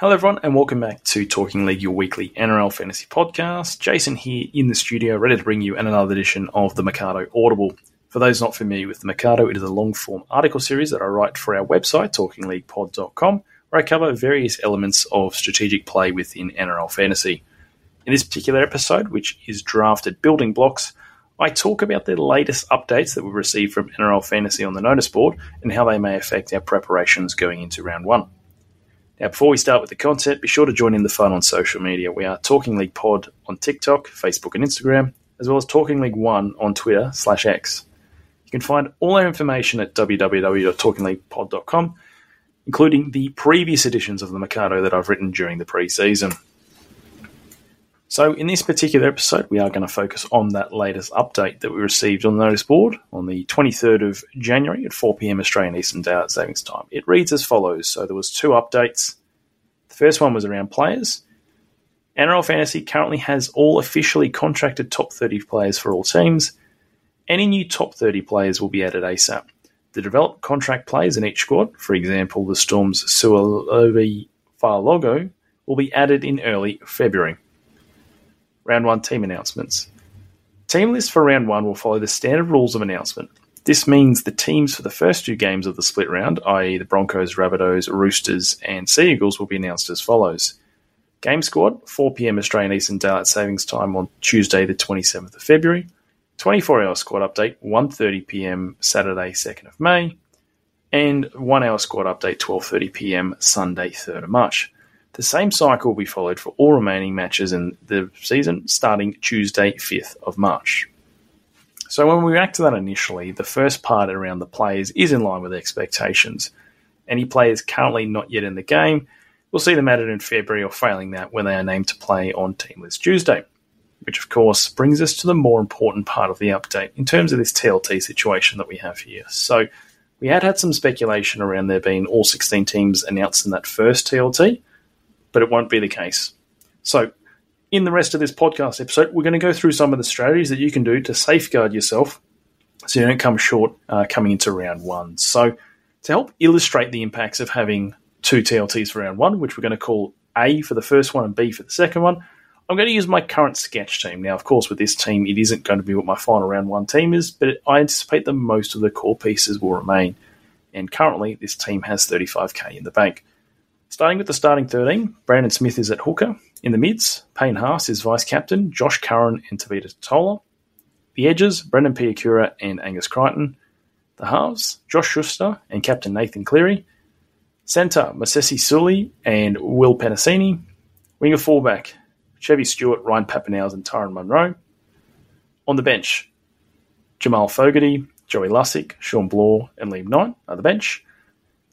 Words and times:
Hello, 0.00 0.12
everyone, 0.12 0.40
and 0.42 0.56
welcome 0.56 0.80
back 0.80 1.04
to 1.04 1.24
Talking 1.24 1.66
League, 1.66 1.80
your 1.80 1.92
weekly 1.92 2.30
NRL 2.30 2.72
fantasy 2.72 3.06
podcast. 3.06 3.78
Jason 3.78 4.16
here 4.16 4.48
in 4.52 4.66
the 4.66 4.74
studio, 4.74 5.16
ready 5.16 5.36
to 5.36 5.44
bring 5.44 5.60
you 5.60 5.76
another 5.76 6.12
edition 6.12 6.50
of 6.52 6.74
the 6.74 6.82
Mercato 6.82 7.28
Audible. 7.32 7.76
For 8.08 8.18
those 8.18 8.40
not 8.40 8.56
familiar 8.56 8.88
with 8.88 8.98
the 8.98 9.06
Mercato, 9.06 9.46
it 9.46 9.56
is 9.56 9.62
a 9.62 9.68
long 9.68 9.94
form 9.94 10.24
article 10.28 10.58
series 10.58 10.90
that 10.90 11.00
I 11.00 11.04
write 11.04 11.38
for 11.38 11.54
our 11.54 11.64
website, 11.64 12.12
talkingleaguepod.com, 12.12 13.44
where 13.68 13.80
I 13.80 13.84
cover 13.84 14.12
various 14.14 14.58
elements 14.64 15.06
of 15.12 15.36
strategic 15.36 15.86
play 15.86 16.10
within 16.10 16.50
NRL 16.50 16.90
fantasy. 16.90 17.44
In 18.04 18.12
this 18.12 18.24
particular 18.24 18.64
episode, 18.64 19.10
which 19.10 19.38
is 19.46 19.62
drafted 19.62 20.20
building 20.20 20.52
blocks, 20.52 20.92
I 21.38 21.50
talk 21.50 21.82
about 21.82 22.04
the 22.04 22.20
latest 22.20 22.68
updates 22.70 23.14
that 23.14 23.22
we've 23.22 23.32
received 23.32 23.72
from 23.72 23.90
NRL 23.90 24.26
Fantasy 24.26 24.64
on 24.64 24.72
the 24.72 24.82
notice 24.82 25.06
board 25.06 25.36
and 25.62 25.72
how 25.72 25.84
they 25.84 25.98
may 25.98 26.16
affect 26.16 26.52
our 26.52 26.60
preparations 26.60 27.34
going 27.34 27.62
into 27.62 27.84
round 27.84 28.04
one. 28.04 28.28
Now, 29.20 29.28
before 29.28 29.48
we 29.48 29.56
start 29.56 29.80
with 29.80 29.90
the 29.90 29.96
content, 29.96 30.42
be 30.42 30.48
sure 30.48 30.66
to 30.66 30.72
join 30.72 30.92
in 30.92 31.04
the 31.04 31.08
fun 31.08 31.32
on 31.32 31.40
social 31.40 31.80
media. 31.80 32.10
We 32.10 32.24
are 32.24 32.36
Talking 32.38 32.76
League 32.76 32.94
Pod 32.94 33.28
on 33.46 33.56
TikTok, 33.58 34.08
Facebook, 34.08 34.56
and 34.56 34.64
Instagram, 34.64 35.14
as 35.38 35.48
well 35.48 35.56
as 35.56 35.64
Talking 35.64 36.00
League 36.00 36.16
One 36.16 36.52
on 36.58 36.74
Twitter 36.74 37.12
slash 37.14 37.46
X. 37.46 37.84
You 38.44 38.50
can 38.50 38.60
find 38.60 38.92
all 38.98 39.14
our 39.14 39.26
information 39.26 39.78
at 39.78 39.94
www.talkingleaguepod.com, 39.94 41.94
including 42.66 43.12
the 43.12 43.28
previous 43.30 43.86
editions 43.86 44.20
of 44.20 44.30
the 44.30 44.38
Mercato 44.38 44.82
that 44.82 44.92
I've 44.92 45.08
written 45.08 45.30
during 45.30 45.58
the 45.58 45.64
pre-season. 45.64 46.32
So, 48.14 48.32
in 48.32 48.46
this 48.46 48.62
particular 48.62 49.08
episode, 49.08 49.50
we 49.50 49.58
are 49.58 49.70
going 49.70 49.84
to 49.84 49.92
focus 49.92 50.24
on 50.30 50.50
that 50.50 50.72
latest 50.72 51.10
update 51.14 51.58
that 51.58 51.72
we 51.72 51.80
received 51.80 52.24
on 52.24 52.36
the 52.36 52.44
notice 52.44 52.62
board 52.62 52.94
on 53.12 53.26
the 53.26 53.44
23rd 53.46 54.08
of 54.08 54.22
January 54.38 54.86
at 54.86 54.92
4 54.92 55.16
pm 55.16 55.40
Australian 55.40 55.74
Eastern 55.74 56.00
Daylight 56.00 56.30
Savings 56.30 56.62
Time. 56.62 56.86
It 56.92 57.08
reads 57.08 57.32
as 57.32 57.44
follows. 57.44 57.88
So, 57.88 58.06
there 58.06 58.14
was 58.14 58.30
two 58.30 58.50
updates. 58.50 59.16
The 59.88 59.96
first 59.96 60.20
one 60.20 60.32
was 60.32 60.44
around 60.44 60.70
players. 60.70 61.22
NRL 62.16 62.44
Fantasy 62.46 62.82
currently 62.82 63.16
has 63.16 63.48
all 63.48 63.80
officially 63.80 64.30
contracted 64.30 64.92
top 64.92 65.12
30 65.12 65.40
players 65.40 65.80
for 65.80 65.92
all 65.92 66.04
teams. 66.04 66.52
Any 67.26 67.48
new 67.48 67.68
top 67.68 67.96
30 67.96 68.22
players 68.22 68.60
will 68.60 68.68
be 68.68 68.84
added 68.84 69.02
ASAP. 69.02 69.46
The 69.90 70.02
developed 70.02 70.40
contract 70.40 70.86
players 70.86 71.16
in 71.16 71.24
each 71.24 71.40
squad, 71.40 71.76
for 71.78 71.96
example, 71.96 72.46
the 72.46 72.54
Storm's 72.54 73.02
Sualauvi 73.06 74.28
Fa'alogo, 74.62 75.30
will 75.66 75.74
be 75.74 75.92
added 75.92 76.22
in 76.22 76.38
early 76.38 76.78
February. 76.86 77.38
Round 78.64 78.84
1 78.84 79.02
team 79.02 79.24
announcements. 79.24 79.88
Team 80.66 80.92
lists 80.92 81.10
for 81.10 81.22
round 81.22 81.46
1 81.48 81.64
will 81.64 81.74
follow 81.74 81.98
the 81.98 82.06
standard 82.06 82.44
rules 82.44 82.74
of 82.74 82.82
announcement. 82.82 83.30
This 83.64 83.86
means 83.86 84.22
the 84.22 84.32
teams 84.32 84.74
for 84.74 84.82
the 84.82 84.90
first 84.90 85.24
two 85.24 85.36
games 85.36 85.66
of 85.66 85.76
the 85.76 85.82
split 85.82 86.10
round, 86.10 86.40
i.e., 86.46 86.76
the 86.76 86.84
Broncos, 86.84 87.36
Rabbitohs, 87.36 87.90
Roosters, 87.90 88.58
and 88.62 88.88
Sea 88.88 89.12
Eagles, 89.12 89.38
will 89.38 89.46
be 89.46 89.56
announced 89.56 89.88
as 89.88 90.02
follows. 90.02 90.54
Game 91.22 91.40
squad, 91.40 91.88
4 91.88 92.12
pm 92.12 92.38
Australian 92.38 92.74
Eastern 92.74 92.98
Daylight 92.98 93.26
Savings 93.26 93.64
Time 93.64 93.96
on 93.96 94.08
Tuesday, 94.20 94.66
the 94.66 94.74
27th 94.74 95.34
of 95.34 95.42
February. 95.42 95.86
24 96.36 96.82
hour 96.82 96.94
squad 96.94 97.20
update, 97.20 97.56
1.30 97.64 98.26
pm 98.26 98.76
Saturday, 98.80 99.30
2nd 99.32 99.68
of 99.68 99.80
May. 99.80 100.18
And 100.92 101.32
1 101.32 101.62
hour 101.62 101.78
squad 101.78 102.04
update, 102.04 102.36
12.30 102.36 102.92
pm 102.92 103.36
Sunday, 103.38 103.88
3rd 103.90 104.24
of 104.24 104.28
March. 104.28 104.73
The 105.14 105.22
same 105.22 105.52
cycle 105.52 105.90
will 105.90 105.96
be 105.96 106.04
followed 106.04 106.40
for 106.40 106.54
all 106.56 106.72
remaining 106.72 107.14
matches 107.14 107.52
in 107.52 107.76
the 107.86 108.10
season, 108.20 108.66
starting 108.66 109.16
Tuesday, 109.20 109.72
5th 109.74 110.16
of 110.24 110.36
March. 110.36 110.90
So 111.88 112.08
when 112.08 112.24
we 112.24 112.32
react 112.32 112.56
to 112.56 112.62
that 112.62 112.74
initially, 112.74 113.30
the 113.30 113.44
first 113.44 113.84
part 113.84 114.10
around 114.10 114.40
the 114.40 114.46
players 114.46 114.90
is 114.90 115.12
in 115.12 115.22
line 115.22 115.42
with 115.42 115.52
expectations. 115.52 116.50
Any 117.06 117.24
players 117.24 117.62
currently 117.62 118.06
not 118.06 118.32
yet 118.32 118.42
in 118.42 118.56
the 118.56 118.62
game, 118.62 119.06
we'll 119.52 119.60
see 119.60 119.74
them 119.74 119.88
added 119.88 120.08
in 120.08 120.18
February 120.18 120.64
or 120.64 120.70
failing 120.70 121.12
that 121.12 121.32
when 121.32 121.44
they 121.44 121.54
are 121.54 121.62
named 121.62 121.86
to 121.88 121.96
play 121.96 122.32
on 122.32 122.54
Team 122.54 122.82
List 122.82 123.02
Tuesday. 123.02 123.44
Which, 124.00 124.18
of 124.18 124.28
course, 124.28 124.68
brings 124.68 125.00
us 125.00 125.14
to 125.18 125.28
the 125.28 125.34
more 125.34 125.60
important 125.60 126.06
part 126.06 126.30
of 126.30 126.40
the 126.40 126.48
update 126.48 126.90
in 126.96 127.04
terms 127.04 127.32
of 127.32 127.38
this 127.38 127.52
TLT 127.52 128.02
situation 128.02 128.58
that 128.58 128.68
we 128.68 128.76
have 128.78 128.98
here. 128.98 129.24
So, 129.28 129.66
we 130.18 130.26
had 130.26 130.42
had 130.42 130.58
some 130.58 130.72
speculation 130.72 131.40
around 131.40 131.68
there 131.68 131.80
being 131.80 132.06
all 132.06 132.24
16 132.24 132.64
teams 132.64 133.04
announced 133.04 133.44
in 133.44 133.52
that 133.52 133.66
first 133.66 134.08
TLT 134.08 134.60
but 135.34 135.42
it 135.42 135.50
won't 135.50 135.68
be 135.68 135.80
the 135.80 135.88
case. 135.88 136.32
So, 136.82 137.10
in 137.70 137.84
the 137.84 137.92
rest 137.92 138.14
of 138.14 138.20
this 138.20 138.32
podcast 138.32 138.80
episode, 138.80 139.12
we're 139.12 139.24
going 139.24 139.34
to 139.34 139.38
go 139.38 139.52
through 139.52 139.72
some 139.72 139.92
of 139.92 139.98
the 139.98 140.04
strategies 140.04 140.48
that 140.48 140.60
you 140.60 140.70
can 140.70 140.84
do 140.84 141.00
to 141.02 141.12
safeguard 141.12 141.74
yourself 141.74 142.22
so 142.86 143.00
you 143.00 143.06
don't 143.06 143.18
come 143.18 143.36
short 143.36 143.72
uh, 143.88 144.06
coming 144.08 144.32
into 144.32 144.52
round 144.52 144.82
one. 144.82 145.18
So, 145.18 145.56
to 146.04 146.12
help 146.12 146.32
illustrate 146.40 146.92
the 146.92 147.02
impacts 147.02 147.40
of 147.40 147.50
having 147.50 147.94
two 148.22 148.42
TLTs 148.42 148.92
for 148.92 149.00
round 149.00 149.18
one, 149.18 149.40
which 149.40 149.58
we're 149.58 149.62
going 149.62 149.72
to 149.72 149.76
call 149.76 150.14
A 150.38 150.62
for 150.62 150.74
the 150.74 150.82
first 150.82 151.12
one 151.12 151.24
and 151.24 151.34
B 151.34 151.50
for 151.50 151.64
the 151.64 151.70
second 151.70 152.02
one, 152.02 152.24
I'm 152.68 152.76
going 152.76 152.88
to 152.88 152.94
use 152.94 153.08
my 153.08 153.20
current 153.20 153.56
sketch 153.56 154.02
team. 154.02 154.22
Now, 154.22 154.34
of 154.34 154.44
course, 154.44 154.70
with 154.70 154.78
this 154.78 154.94
team, 154.94 155.26
it 155.26 155.36
isn't 155.36 155.64
going 155.64 155.78
to 155.78 155.82
be 155.82 155.94
what 155.94 156.06
my 156.06 156.14
final 156.14 156.48
round 156.48 156.68
one 156.68 156.86
team 156.86 157.12
is, 157.12 157.30
but 157.30 157.58
I 157.66 157.80
anticipate 157.80 158.24
that 158.24 158.32
most 158.32 158.74
of 158.74 158.80
the 158.80 158.90
core 158.90 159.16
pieces 159.16 159.58
will 159.58 159.74
remain. 159.74 160.16
And 160.72 160.90
currently, 160.90 161.34
this 161.34 161.56
team 161.56 161.82
has 161.82 162.06
35k 162.06 162.76
in 162.76 162.84
the 162.84 162.90
bank. 162.90 163.24
Starting 163.88 164.18
with 164.18 164.26
the 164.26 164.32
starting 164.32 164.66
13, 164.66 165.14
Brandon 165.26 165.50
Smith 165.50 165.78
is 165.78 165.90
at 165.90 166.00
hooker. 166.00 166.36
In 166.62 166.72
the 166.72 166.78
mids, 166.78 167.24
Payne 167.34 167.56
Haas 167.56 167.88
is 167.88 168.02
vice 168.02 168.24
captain, 168.24 168.72
Josh 168.72 169.00
Curran 169.00 169.42
and 169.50 169.58
Tevita 169.58 169.94
Tatola. 169.94 170.40
The 171.14 171.28
edges, 171.28 171.62
Brendan 171.62 171.94
Piakura 171.94 172.52
and 172.60 172.80
Angus 172.80 173.06
Crichton. 173.06 173.56
The 174.16 174.26
halves, 174.26 174.78
Josh 174.88 175.08
Schuster 175.08 175.60
and 175.70 175.82
Captain 175.82 176.12
Nathan 176.12 176.44
Cleary. 176.44 176.86
Centre, 177.66 178.12
Masesi 178.14 178.58
Suli 178.58 179.12
and 179.24 179.56
Will 179.60 179.96
Penisini. 179.96 180.60
Winger 181.20 181.38
fullback, 181.38 181.94
Chevy 182.40 182.64
Stewart, 182.64 183.02
Ryan 183.04 183.26
Papenhuyzen 183.26 183.74
and 183.74 183.86
Tyrone 183.86 184.14
Munro. 184.14 184.54
On 185.68 185.76
the 185.76 185.82
bench, 185.82 186.30
Jamal 187.20 187.48
Fogarty, 187.48 188.06
Joey 188.26 188.48
Lussick, 188.48 188.92
Shawn 188.98 189.28
Blore 189.28 189.70
and 189.78 189.92
Liam 189.92 190.08
Knight 190.08 190.34
are 190.48 190.56
the 190.56 190.62
bench. 190.62 191.03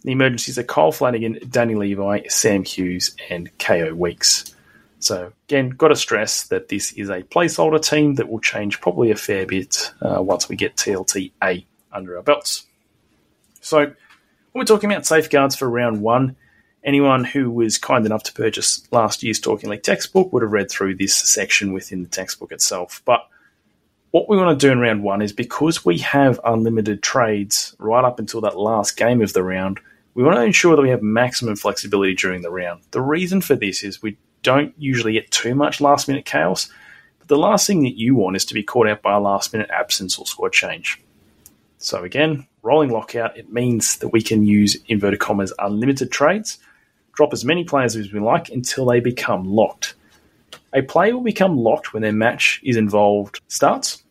The 0.04 0.12
emergencies 0.12 0.58
are 0.58 0.64
Kyle 0.64 0.92
Flanagan, 0.92 1.40
Danny 1.50 1.76
Levi, 1.76 2.28
Sam 2.28 2.64
Hughes, 2.64 3.16
and 3.30 3.56
KO 3.60 3.94
Weeks. 3.94 4.56
So, 5.00 5.32
again, 5.48 5.70
got 5.70 5.90
to 5.90 5.96
stress 5.96 6.44
that 6.46 6.70
this 6.70 6.92
is 6.94 7.10
a 7.10 7.24
placeholder 7.24 7.84
team 7.84 8.16
that 8.16 8.30
will 8.30 8.40
change 8.40 8.82
probably 8.82 9.12
a 9.12 9.16
fair 9.16 9.46
bit 9.46 9.92
uh, 10.02 10.22
once 10.22 10.50
we 10.50 10.56
get 10.56 10.76
TLT 10.76 11.32
A 11.44 11.66
under 11.92 12.18
our 12.18 12.24
belts. 12.24 12.66
So, 13.62 13.80
when 13.80 13.96
we're 14.54 14.66
talking 14.66 14.92
about 14.92 15.06
safeguards 15.06 15.56
for 15.56 15.70
round 15.70 16.02
one, 16.02 16.36
anyone 16.84 17.24
who 17.24 17.50
was 17.50 17.78
kind 17.78 18.06
enough 18.06 18.24
to 18.24 18.34
purchase 18.34 18.88
last 18.92 19.24
year's 19.24 19.40
Talking 19.40 19.70
League 19.70 19.84
textbook 19.84 20.34
would 20.34 20.44
have 20.44 20.52
read 20.52 20.70
through 20.70 20.96
this 20.96 21.16
section 21.16 21.74
within 21.74 22.04
the 22.04 22.10
textbook 22.10 22.52
itself. 22.52 23.02
But 23.06 23.28
what 24.12 24.28
we 24.28 24.38
want 24.38 24.60
to 24.60 24.68
do 24.68 24.72
in 24.72 24.80
round 24.80 25.04
one 25.04 25.22
is 25.22 25.32
because 25.32 25.86
we 25.86 26.00
have 26.00 26.40
unlimited 26.44 27.02
trades 27.02 27.76
right 27.80 28.04
up 28.04 28.20
until 28.20 28.42
that 28.42 28.60
last 28.60 28.98
game 28.98 29.22
of 29.22 29.34
the 29.34 29.44
round, 29.44 29.80
we 30.14 30.24
want 30.24 30.38
to 30.38 30.44
ensure 30.44 30.76
that 30.76 30.82
we 30.82 30.90
have 30.90 31.02
maximum 31.02 31.56
flexibility 31.56 32.14
during 32.14 32.42
the 32.42 32.52
round. 32.52 32.82
The 32.92 33.02
reason 33.02 33.42
for 33.42 33.56
this 33.56 33.84
is 33.84 34.02
we 34.02 34.18
don't 34.44 34.74
usually 34.78 35.14
get 35.14 35.32
too 35.32 35.56
much 35.56 35.82
last 35.82 36.08
minute 36.08 36.26
chaos, 36.26 36.70
but 37.20 37.28
the 37.28 37.38
last 37.38 37.68
thing 37.68 37.84
that 37.84 37.98
you 37.98 38.16
want 38.16 38.36
is 38.36 38.46
to 38.46 38.54
be 38.54 38.64
caught 38.64 38.88
out 38.88 39.02
by 39.02 39.16
a 39.16 39.20
last 39.20 39.54
minute 39.54 39.70
absence 39.70 40.18
or 40.18 40.26
squad 40.26 40.52
change. 40.52 41.00
So, 41.78 42.04
again, 42.04 42.46
rolling 42.62 42.92
lockout, 42.92 43.38
it 43.38 43.52
means 43.52 43.98
that 43.98 44.10
we 44.10 44.22
can 44.22 44.46
use 44.46 44.78
inverted 44.88 45.20
commas 45.20 45.54
unlimited 45.58 46.12
trades, 46.12 46.60
drop 47.14 47.34
as 47.34 47.46
many 47.46 47.64
players 47.64 47.96
as 47.96 48.12
we 48.12 48.20
like 48.20 48.50
until 48.50 48.86
they 48.86 49.00
become 49.00 49.46
locked. 49.46 49.96
A 50.74 50.82
player 50.82 51.16
will 51.16 51.24
become 51.24 51.58
locked 51.58 51.94
when 51.94 52.02
their 52.02 52.12
match 52.12 52.62
is 52.64 52.78
involved 52.78 53.42
starts, 53.48 54.04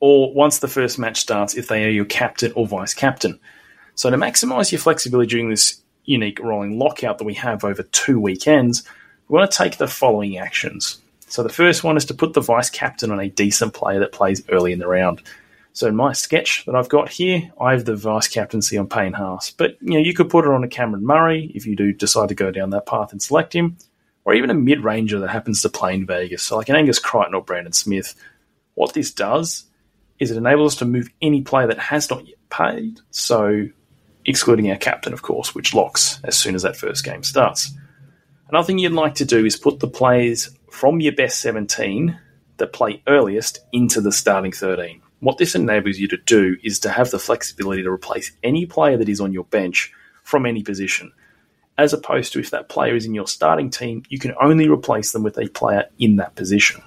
or 0.00 0.32
once 0.34 0.58
the 0.58 0.68
first 0.68 0.98
match 0.98 1.20
starts 1.20 1.54
if 1.54 1.68
they 1.68 1.84
are 1.84 1.90
your 1.90 2.04
captain 2.04 2.52
or 2.56 2.66
vice 2.66 2.94
captain. 2.94 3.38
So 3.94 4.10
to 4.10 4.16
maximise 4.16 4.72
your 4.72 4.80
flexibility 4.80 5.28
during 5.28 5.50
this 5.50 5.80
unique 6.04 6.40
rolling 6.40 6.78
lockout 6.78 7.18
that 7.18 7.24
we 7.24 7.34
have 7.34 7.64
over 7.64 7.82
two 7.82 8.18
weekends, 8.20 8.82
we 9.28 9.38
want 9.38 9.50
to 9.50 9.56
take 9.56 9.78
the 9.78 9.88
following 9.88 10.36
actions. 10.38 11.00
So 11.26 11.42
the 11.42 11.48
first 11.48 11.82
one 11.82 11.96
is 11.96 12.04
to 12.06 12.14
put 12.14 12.34
the 12.34 12.40
vice 12.40 12.70
captain 12.70 13.10
on 13.10 13.20
a 13.20 13.28
decent 13.28 13.72
player 13.72 14.00
that 14.00 14.12
plays 14.12 14.42
early 14.50 14.72
in 14.72 14.78
the 14.78 14.86
round. 14.86 15.22
So 15.72 15.88
in 15.88 15.96
my 15.96 16.12
sketch 16.12 16.64
that 16.66 16.76
I've 16.76 16.88
got 16.88 17.08
here, 17.08 17.50
I 17.60 17.72
have 17.72 17.84
the 17.84 17.96
vice 17.96 18.28
captaincy 18.28 18.78
on 18.78 18.88
Payne 18.88 19.14
Haas. 19.14 19.50
But 19.50 19.76
you 19.80 19.94
know, 19.94 19.98
you 19.98 20.14
could 20.14 20.30
put 20.30 20.44
it 20.44 20.50
on 20.50 20.62
a 20.62 20.68
Cameron 20.68 21.04
Murray 21.04 21.50
if 21.54 21.66
you 21.66 21.74
do 21.74 21.92
decide 21.92 22.28
to 22.28 22.34
go 22.34 22.50
down 22.50 22.70
that 22.70 22.86
path 22.86 23.10
and 23.10 23.20
select 23.20 23.52
him, 23.52 23.76
or 24.24 24.34
even 24.34 24.50
a 24.50 24.54
mid-ranger 24.54 25.18
that 25.20 25.30
happens 25.30 25.62
to 25.62 25.68
play 25.68 25.94
in 25.94 26.06
Vegas. 26.06 26.44
So 26.44 26.56
like 26.56 26.68
an 26.68 26.76
Angus 26.76 26.98
Crichton 27.00 27.34
or 27.34 27.42
Brandon 27.42 27.72
Smith. 27.72 28.14
What 28.74 28.92
this 28.92 29.10
does 29.10 29.64
is 30.20 30.30
it 30.30 30.36
enables 30.36 30.74
us 30.74 30.78
to 30.78 30.84
move 30.84 31.08
any 31.20 31.42
player 31.42 31.66
that 31.66 31.78
has 31.78 32.08
not 32.08 32.26
yet 32.26 32.38
paid. 32.50 33.00
So 33.10 33.66
excluding 34.26 34.70
our 34.70 34.76
captain, 34.76 35.12
of 35.12 35.22
course, 35.22 35.54
which 35.54 35.74
locks 35.74 36.20
as 36.24 36.36
soon 36.36 36.54
as 36.54 36.62
that 36.62 36.76
first 36.76 37.04
game 37.04 37.22
starts. 37.22 37.72
Another 38.48 38.66
thing 38.66 38.78
you'd 38.78 38.92
like 38.92 39.14
to 39.16 39.24
do 39.24 39.44
is 39.44 39.56
put 39.56 39.80
the 39.80 39.88
players 39.88 40.50
from 40.70 41.00
your 41.00 41.12
best 41.14 41.40
17 41.40 42.18
that 42.58 42.72
play 42.72 43.02
earliest 43.06 43.60
into 43.72 44.00
the 44.00 44.12
starting 44.12 44.52
13. 44.52 45.00
What 45.20 45.38
this 45.38 45.54
enables 45.54 45.98
you 45.98 46.08
to 46.08 46.16
do 46.18 46.56
is 46.62 46.78
to 46.80 46.90
have 46.90 47.10
the 47.10 47.18
flexibility 47.18 47.82
to 47.82 47.90
replace 47.90 48.32
any 48.42 48.66
player 48.66 48.96
that 48.98 49.08
is 49.08 49.20
on 49.20 49.32
your 49.32 49.44
bench 49.44 49.92
from 50.22 50.46
any 50.46 50.62
position. 50.62 51.12
as 51.76 51.92
opposed 51.92 52.32
to 52.32 52.38
if 52.38 52.50
that 52.50 52.68
player 52.68 52.94
is 52.94 53.04
in 53.04 53.14
your 53.14 53.26
starting 53.26 53.70
team, 53.70 54.02
you 54.08 54.18
can 54.18 54.34
only 54.40 54.68
replace 54.68 55.12
them 55.12 55.22
with 55.22 55.38
a 55.38 55.48
player 55.48 55.84
in 55.98 56.16
that 56.16 56.34
position. 56.36 56.82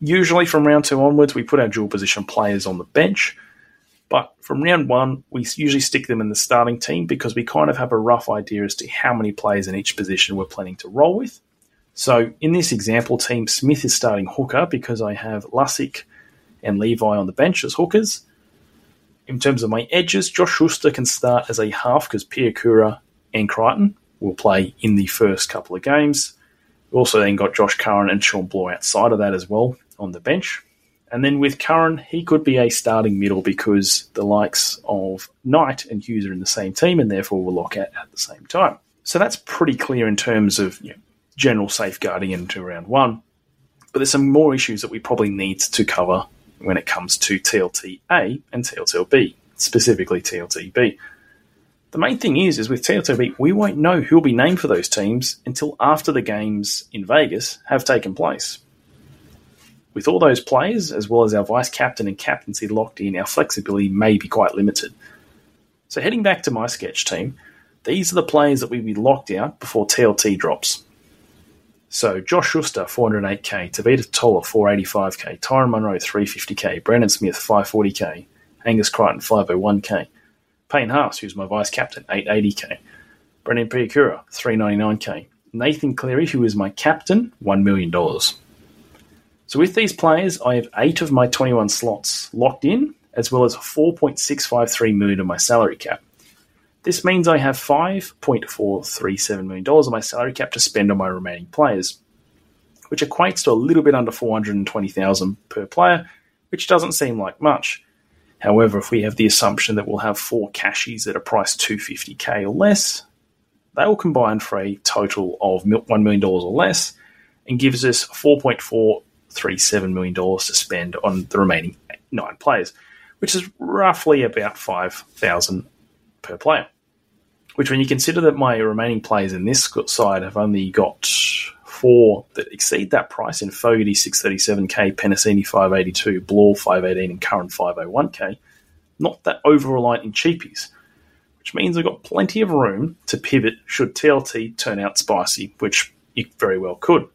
Usually 0.00 0.44
from 0.44 0.66
round 0.66 0.84
two 0.84 1.02
onwards, 1.02 1.34
we 1.34 1.42
put 1.42 1.60
our 1.60 1.68
dual 1.68 1.88
position 1.88 2.24
players 2.24 2.66
on 2.66 2.76
the 2.78 2.84
bench, 2.84 3.36
but 4.08 4.34
from 4.40 4.62
round 4.62 4.88
one, 4.88 5.24
we 5.30 5.40
usually 5.56 5.80
stick 5.80 6.06
them 6.06 6.20
in 6.20 6.28
the 6.28 6.36
starting 6.36 6.78
team 6.78 7.06
because 7.06 7.34
we 7.34 7.44
kind 7.44 7.68
of 7.68 7.76
have 7.76 7.92
a 7.92 7.98
rough 7.98 8.28
idea 8.28 8.64
as 8.64 8.74
to 8.76 8.88
how 8.88 9.12
many 9.12 9.32
players 9.32 9.66
in 9.66 9.74
each 9.74 9.96
position 9.96 10.36
we're 10.36 10.44
planning 10.44 10.76
to 10.76 10.88
roll 10.88 11.16
with. 11.16 11.40
So 11.94 12.32
in 12.40 12.52
this 12.52 12.72
example 12.72 13.18
team, 13.18 13.48
Smith 13.48 13.84
is 13.84 13.94
starting 13.94 14.26
hooker 14.26 14.66
because 14.66 15.02
I 15.02 15.14
have 15.14 15.46
Lussick 15.46 16.02
and 16.62 16.78
Levi 16.78 17.16
on 17.16 17.26
the 17.26 17.32
bench 17.32 17.64
as 17.64 17.74
hookers. 17.74 18.22
In 19.26 19.40
terms 19.40 19.62
of 19.62 19.70
my 19.70 19.88
edges, 19.90 20.30
Josh 20.30 20.52
Schuster 20.52 20.90
can 20.90 21.06
start 21.06 21.46
as 21.48 21.58
a 21.58 21.70
half 21.70 22.06
because 22.08 22.24
Piakura 22.24 23.00
and 23.34 23.48
Crichton 23.48 23.96
will 24.20 24.34
play 24.34 24.74
in 24.80 24.94
the 24.94 25.06
first 25.06 25.48
couple 25.48 25.74
of 25.74 25.82
games. 25.82 26.34
We 26.90 26.98
also 26.98 27.18
then 27.18 27.34
got 27.34 27.54
Josh 27.54 27.76
Curran 27.76 28.08
and 28.08 28.22
Shawn 28.22 28.46
Blore 28.46 28.72
outside 28.72 29.10
of 29.10 29.18
that 29.18 29.34
as 29.34 29.50
well 29.50 29.76
on 29.98 30.12
the 30.12 30.20
bench. 30.20 30.62
And 31.12 31.24
then 31.24 31.38
with 31.38 31.58
Curran, 31.58 31.98
he 31.98 32.24
could 32.24 32.42
be 32.42 32.56
a 32.56 32.68
starting 32.68 33.18
middle 33.18 33.42
because 33.42 34.08
the 34.14 34.24
likes 34.24 34.80
of 34.84 35.30
Knight 35.44 35.86
and 35.86 36.02
Hughes 36.02 36.26
are 36.26 36.32
in 36.32 36.40
the 36.40 36.46
same 36.46 36.72
team 36.72 36.98
and 36.98 37.10
therefore 37.10 37.44
will 37.44 37.54
lock 37.54 37.76
out 37.76 37.88
at 38.00 38.10
the 38.10 38.18
same 38.18 38.44
time. 38.46 38.78
So 39.04 39.18
that's 39.18 39.36
pretty 39.36 39.76
clear 39.76 40.08
in 40.08 40.16
terms 40.16 40.58
of 40.58 40.80
you 40.80 40.90
know, 40.90 40.96
general 41.36 41.68
safeguarding 41.68 42.32
into 42.32 42.62
round 42.62 42.88
one. 42.88 43.22
But 43.92 44.00
there's 44.00 44.10
some 44.10 44.28
more 44.28 44.54
issues 44.54 44.82
that 44.82 44.90
we 44.90 44.98
probably 44.98 45.30
need 45.30 45.60
to 45.60 45.84
cover 45.84 46.26
when 46.58 46.76
it 46.76 46.86
comes 46.86 47.16
to 47.18 47.38
TLT-A 47.38 48.40
and 48.52 48.64
TLT-B, 48.64 49.36
specifically 49.56 50.20
TLT-B. 50.20 50.98
The 51.92 51.98
main 51.98 52.18
thing 52.18 52.36
is, 52.36 52.58
is 52.58 52.68
with 52.68 52.82
TLT-B, 52.82 53.36
we 53.38 53.52
won't 53.52 53.78
know 53.78 54.00
who'll 54.00 54.20
be 54.20 54.34
named 54.34 54.60
for 54.60 54.66
those 54.66 54.88
teams 54.88 55.36
until 55.46 55.76
after 55.78 56.12
the 56.12 56.20
games 56.20 56.84
in 56.92 57.06
Vegas 57.06 57.58
have 57.66 57.84
taken 57.84 58.14
place. 58.14 58.58
With 59.96 60.08
all 60.08 60.18
those 60.18 60.40
players, 60.40 60.92
as 60.92 61.08
well 61.08 61.24
as 61.24 61.32
our 61.32 61.42
vice 61.42 61.70
captain 61.70 62.06
and 62.06 62.18
captaincy 62.18 62.68
locked 62.68 63.00
in, 63.00 63.16
our 63.16 63.24
flexibility 63.24 63.88
may 63.88 64.18
be 64.18 64.28
quite 64.28 64.54
limited. 64.54 64.92
So, 65.88 66.02
heading 66.02 66.22
back 66.22 66.42
to 66.42 66.50
my 66.50 66.66
sketch 66.66 67.06
team, 67.06 67.38
these 67.84 68.12
are 68.12 68.16
the 68.16 68.22
players 68.22 68.60
that 68.60 68.68
we 68.68 68.76
will 68.76 68.84
be 68.84 68.94
locked 68.94 69.30
out 69.30 69.58
before 69.58 69.86
TLT 69.86 70.36
drops. 70.36 70.84
So, 71.88 72.20
Josh 72.20 72.50
Schuster, 72.50 72.84
408k, 72.84 73.72
Tevita 73.72 74.06
Tatola, 74.06 74.44
485k, 74.44 75.40
Tyrone 75.40 75.70
Munro, 75.70 75.96
350k, 75.96 76.84
Brandon 76.84 77.08
Smith, 77.08 77.36
540k, 77.36 78.26
Angus 78.66 78.90
Crichton, 78.90 79.20
501k, 79.20 80.08
Payne 80.68 80.90
Haas, 80.90 81.16
who's 81.16 81.34
my 81.34 81.46
vice 81.46 81.70
captain, 81.70 82.04
880k, 82.10 82.76
Brendan 83.44 83.70
Piakura, 83.70 84.20
399k, 84.30 85.28
Nathan 85.54 85.96
Cleary, 85.96 86.26
who 86.26 86.44
is 86.44 86.54
my 86.54 86.68
captain, 86.68 87.32
$1 87.42 87.62
million. 87.62 87.90
So 89.46 89.60
with 89.60 89.74
these 89.74 89.92
players, 89.92 90.40
I 90.40 90.56
have 90.56 90.68
eight 90.76 91.00
of 91.00 91.12
my 91.12 91.28
21 91.28 91.68
slots 91.68 92.32
locked 92.34 92.64
in, 92.64 92.94
as 93.14 93.30
well 93.30 93.44
as 93.44 93.54
4.653 93.54 94.94
million 94.94 95.20
of 95.20 95.26
my 95.26 95.36
salary 95.36 95.76
cap. 95.76 96.02
This 96.82 97.04
means 97.04 97.26
I 97.26 97.38
have 97.38 97.56
$5.437 97.56 99.46
million 99.46 99.68
of 99.68 99.90
my 99.90 100.00
salary 100.00 100.32
cap 100.32 100.52
to 100.52 100.60
spend 100.60 100.90
on 100.90 100.98
my 100.98 101.08
remaining 101.08 101.46
players, 101.46 101.98
which 102.88 103.02
equates 103.02 103.44
to 103.44 103.52
a 103.52 103.52
little 103.52 103.82
bit 103.82 103.94
under 103.94 104.12
420,000 104.12 105.48
per 105.48 105.66
player, 105.66 106.10
which 106.50 106.66
doesn't 106.66 106.92
seem 106.92 107.20
like 107.20 107.40
much. 107.40 107.84
However, 108.38 108.78
if 108.78 108.90
we 108.90 109.02
have 109.02 109.16
the 109.16 109.26
assumption 109.26 109.76
that 109.76 109.88
we'll 109.88 109.98
have 109.98 110.18
four 110.18 110.50
cashies 110.50 111.06
at 111.06 111.16
a 111.16 111.20
price 111.20 111.56
250k 111.56 112.42
or 112.42 112.50
less, 112.50 113.02
they 113.76 113.84
will 113.84 113.96
combine 113.96 114.40
for 114.40 114.58
a 114.58 114.76
total 114.76 115.36
of 115.40 115.64
$1 115.64 116.02
million 116.02 116.22
or 116.24 116.52
less 116.52 116.94
and 117.48 117.58
gives 117.58 117.84
us 117.84 118.06
4.4 118.06 119.02
$37 119.36 119.92
million 119.92 120.14
to 120.14 120.54
spend 120.54 120.96
on 121.04 121.24
the 121.26 121.38
remaining 121.38 121.76
nine 122.10 122.36
players, 122.38 122.72
which 123.18 123.34
is 123.34 123.48
roughly 123.58 124.22
about 124.22 124.58
5000 124.58 125.66
per 126.22 126.36
player. 126.36 126.66
Which, 127.54 127.70
when 127.70 127.80
you 127.80 127.86
consider 127.86 128.20
that 128.22 128.36
my 128.36 128.56
remaining 128.56 129.00
players 129.00 129.32
in 129.32 129.46
this 129.46 129.72
side 129.86 130.22
have 130.22 130.36
only 130.36 130.70
got 130.70 131.06
four 131.64 132.26
that 132.34 132.52
exceed 132.52 132.90
that 132.90 133.10
price 133.10 133.42
in 133.42 133.50
Fogarty 133.50 133.94
637k, 133.94 134.94
Penisini 134.94 135.46
582, 135.46 136.20
Blore 136.22 136.56
518, 136.56 137.10
and 137.10 137.20
Curran 137.20 137.48
501k, 137.48 138.36
not 138.98 139.22
that 139.24 139.40
over 139.44 139.68
reliant 139.68 140.04
in 140.04 140.12
cheapies, 140.12 140.68
which 141.38 141.54
means 141.54 141.76
I've 141.76 141.84
got 141.84 142.02
plenty 142.02 142.40
of 142.40 142.50
room 142.50 142.96
to 143.06 143.16
pivot 143.16 143.54
should 143.66 143.94
TLT 143.94 144.56
turn 144.56 144.78
out 144.78 144.98
spicy, 144.98 145.54
which 145.58 145.94
it 146.14 146.34
very 146.38 146.58
well 146.58 146.76
could. 146.76 147.08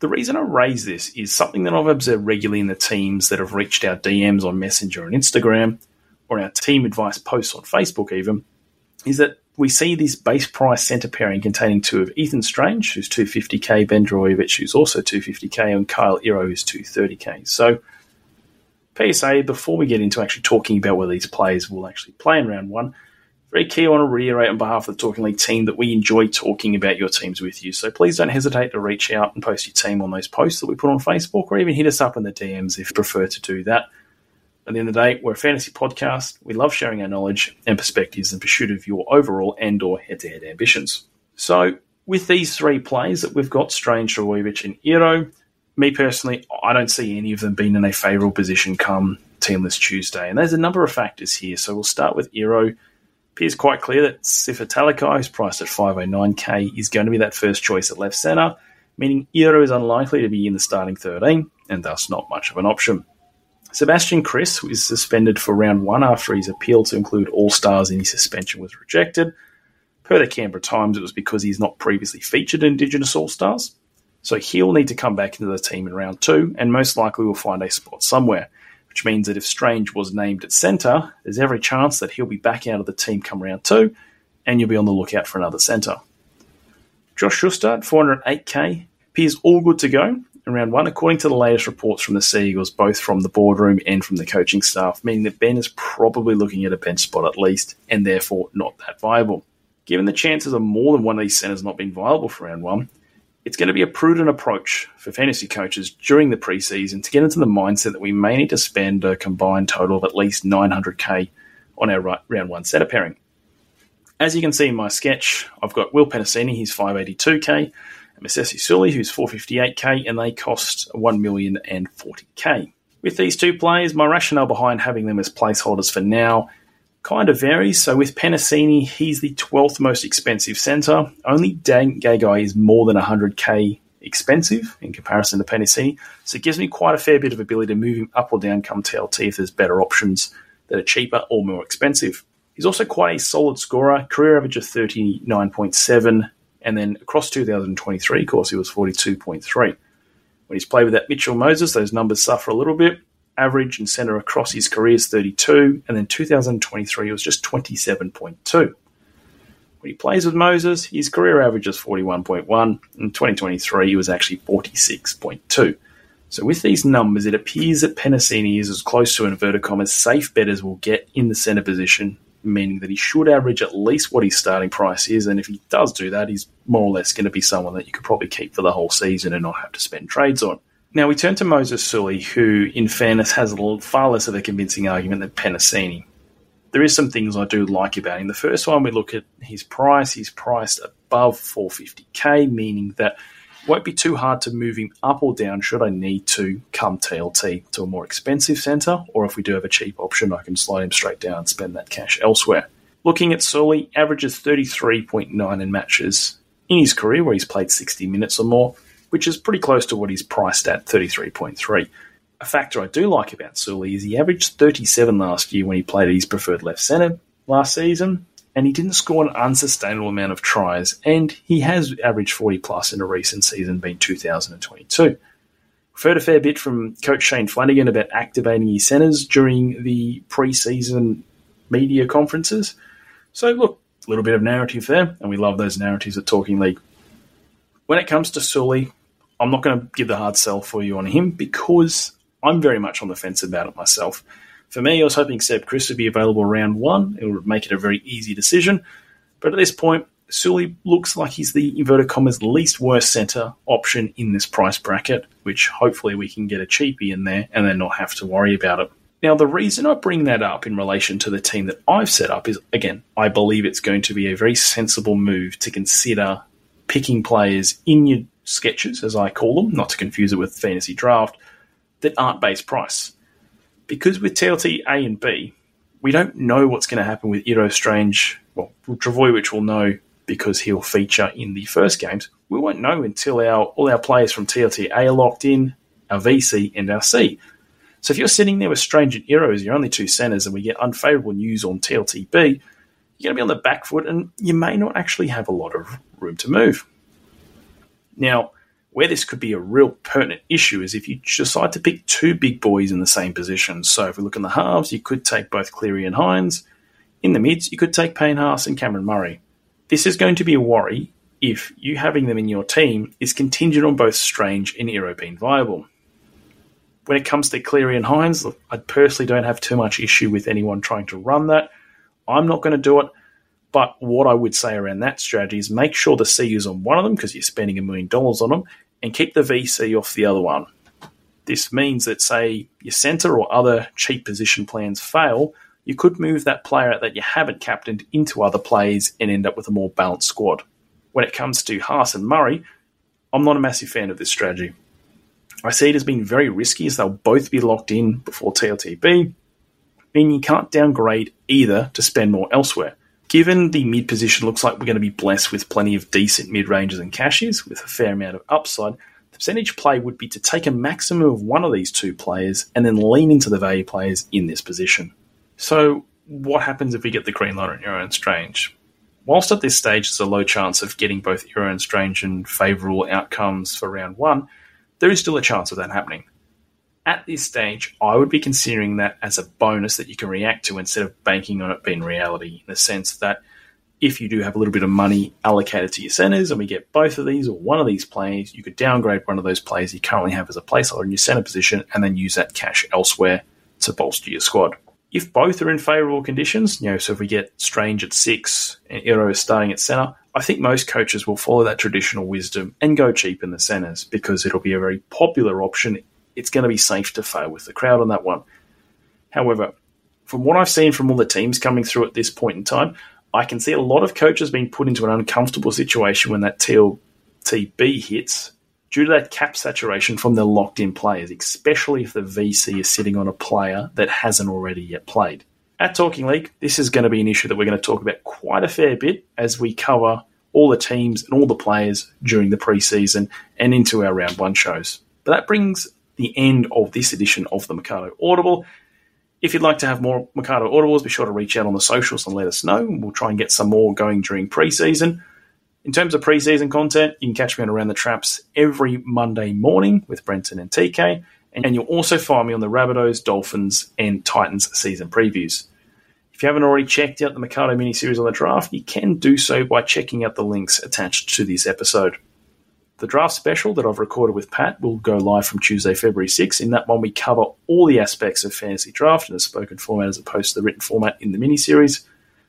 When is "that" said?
1.64-1.74, 3.28-3.40, 9.16-9.38, 25.66-25.78, 30.60-30.66, 33.64-33.86, 43.22-43.34, 54.02-54.20, 57.18-57.34, 79.28-79.36, 82.00-82.10, 95.22-95.38, 98.78-98.98, 107.92-108.00, 140.66-140.78, 150.92-151.08, 167.82-167.96, 172.80-172.90, 176.10-176.28, 177.74-177.86, 192.98-193.16, 201.76-201.90, 260.24-260.42, 261.66-261.80, 272.00-272.14, 321.46-321.70, 325.00-325.20, 332.04-332.20, 336.44-336.64, 337.00-337.16, 375.76-375.90, 378.98-379.16, 379.96-380.08, 383.16-383.38, 392.34-392.52, 401.64-401.78, 408.08-408.24, 416.42-416.58, 419.12-419.30, 423.94-424.08, 427.48-427.56, 435.32-435.46, 463.74-463.86, 466.70-466.88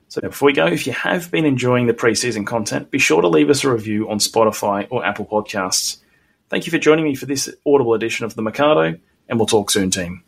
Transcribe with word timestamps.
So 0.08 0.20
before 0.20 0.46
we 0.46 0.52
go, 0.52 0.66
if 0.66 0.88
you 0.88 0.92
have 0.92 1.30
been 1.30 1.44
enjoying 1.44 1.86
the 1.86 1.94
preseason 1.94 2.44
content, 2.44 2.90
be 2.90 2.98
sure 2.98 3.22
to 3.22 3.28
leave 3.28 3.48
us 3.48 3.62
a 3.62 3.70
review 3.70 4.10
on 4.10 4.18
Spotify 4.18 4.88
or 4.90 5.04
Apple 5.04 5.24
Podcasts. 5.24 5.98
Thank 6.48 6.66
you 6.66 6.72
for 6.72 6.78
joining 6.78 7.04
me 7.04 7.14
for 7.14 7.26
this 7.26 7.48
audible 7.64 7.94
edition 7.94 8.24
of 8.24 8.34
the 8.34 8.42
Mercato, 8.42 8.98
and 9.28 9.38
we'll 9.38 9.46
talk 9.46 9.70
soon, 9.70 9.92
team. 9.92 10.24